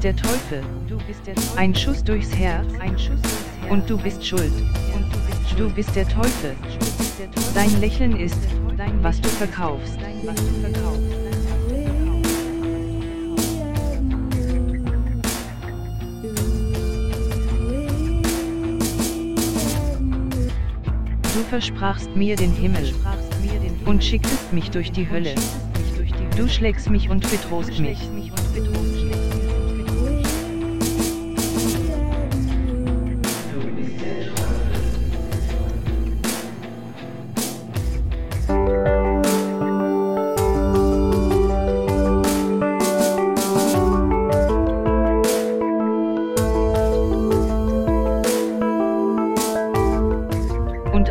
bist 0.00 0.16
der 0.16 0.16
Teufel. 0.16 0.62
Ein 1.56 1.74
Schuss 1.74 2.02
durchs 2.02 2.34
Herz. 2.34 2.66
Und 3.68 3.88
du 3.90 3.98
bist 3.98 4.26
schuld. 4.26 4.52
Du 5.58 5.68
bist 5.68 5.94
der 5.94 6.08
Teufel. 6.08 6.56
Dein 7.54 7.80
Lächeln 7.80 8.16
ist, 8.16 8.38
was 9.02 9.20
du 9.20 9.28
verkaufst. 9.28 9.98
Du 21.34 21.42
versprachst 21.50 22.16
mir 22.16 22.36
den 22.36 22.52
Himmel 22.52 22.94
und 23.84 24.02
schicktest 24.02 24.52
mich 24.52 24.70
durch 24.70 24.92
die 24.92 25.10
Hölle. 25.10 25.34
Du 26.36 26.48
schlägst 26.48 26.88
mich 26.88 27.10
und 27.10 27.28
bedrohst 27.30 27.78
mich. 27.78 27.98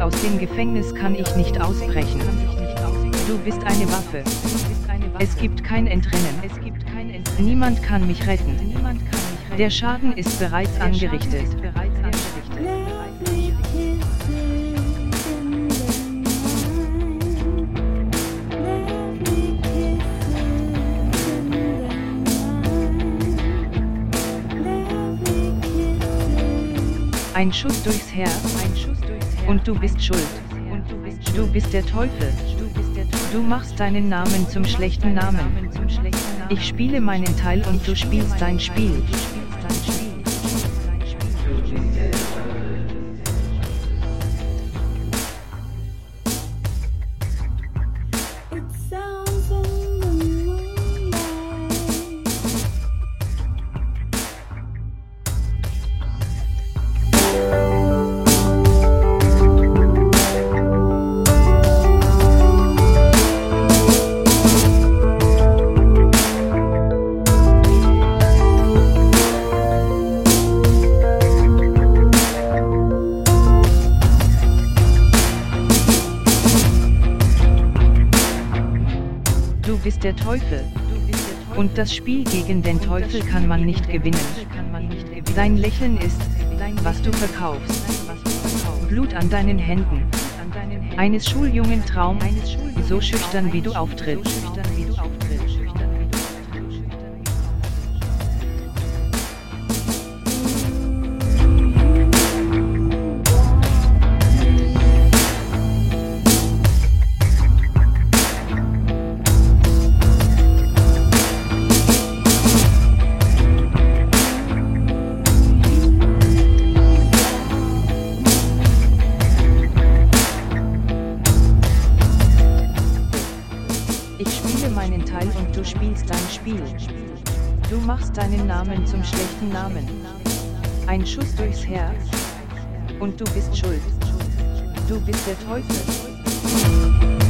Aus 0.10 0.22
dem 0.24 0.40
Gefängnis 0.40 0.96
kann 0.96 1.14
ich 1.14 1.36
nicht 1.36 1.62
ausbrechen. 1.62 2.20
Du 3.28 3.38
bist 3.38 3.64
eine 3.64 3.88
Waffe. 3.90 4.24
Es 5.20 5.36
gibt 5.38 5.64
kein 5.64 5.86
Entrennen. 5.86 6.34
Niemand 7.38 7.84
kann 7.84 8.08
mich 8.08 8.26
retten. 8.26 8.58
Der 9.60 9.70
Schaden 9.70 10.14
ist 10.14 10.40
bereits 10.40 10.82
angerichtet. 10.82 11.46
Ein 27.34 27.54
Schuss 27.54 27.84
durchs 27.84 28.14
Herz. 28.14 28.42
Und 29.48 29.68
du 29.68 29.74
bist 29.80 30.04
schuld. 30.04 30.28
Du 31.36 31.48
bist 31.48 31.72
der 31.74 31.86
Teufel. 31.86 32.34
Du 33.32 33.42
machst 33.42 33.80
deinen 33.80 34.10
Namen 34.10 34.48
zum 34.50 34.66
schlechten 34.66 35.14
Namen. 35.14 35.70
Ich 36.50 36.68
spiele 36.68 37.00
meinen 37.00 37.36
Teil 37.38 37.64
und 37.68 37.88
du 37.88 37.96
spielst 37.96 38.40
dein 38.40 38.60
Spiel. 38.60 39.04
Bist 79.80 80.04
der 80.04 80.16
Teufel. 80.16 80.64
Und 81.56 81.78
das 81.78 81.94
Spiel 81.94 82.24
gegen 82.24 82.62
den 82.62 82.80
Teufel 82.80 83.22
kann 83.22 83.48
man 83.48 83.66
nicht 83.66 83.90
gewinnen. 83.90 84.20
Dein 85.36 85.58
Lächeln 85.58 85.98
ist, 85.98 86.22
was 86.84 87.02
du 87.02 87.12
verkaufst. 87.12 87.84
Blut 88.88 89.14
an 89.14 89.30
deinen 89.30 89.58
Händen. 89.58 90.04
Eines 90.98 91.30
Schuljungen 91.30 91.86
Traum, 91.86 92.20
so 92.88 93.00
schüchtern 93.00 93.52
wie 93.54 93.62
du 93.62 93.74
auftrittst. 93.74 94.49
Teil 125.20 125.30
und 125.38 125.56
du 125.56 125.66
spielst 125.66 126.10
dein 126.10 126.30
Spiel. 126.34 126.62
Du 127.70 127.78
machst 127.78 128.16
deinen 128.16 128.48
Namen 128.48 128.86
zum 128.86 129.04
schlechten 129.04 129.50
Namen. 129.50 129.86
Ein 130.88 131.06
Schuss 131.06 131.36
durchs 131.36 131.66
Herz. 131.66 132.06
Und 133.00 133.20
du 133.20 133.26
bist 133.34 133.58
schuld. 133.58 133.82
Du 134.88 135.00
bist 135.02 135.28
der 135.28 135.38
Teufel. 135.40 137.29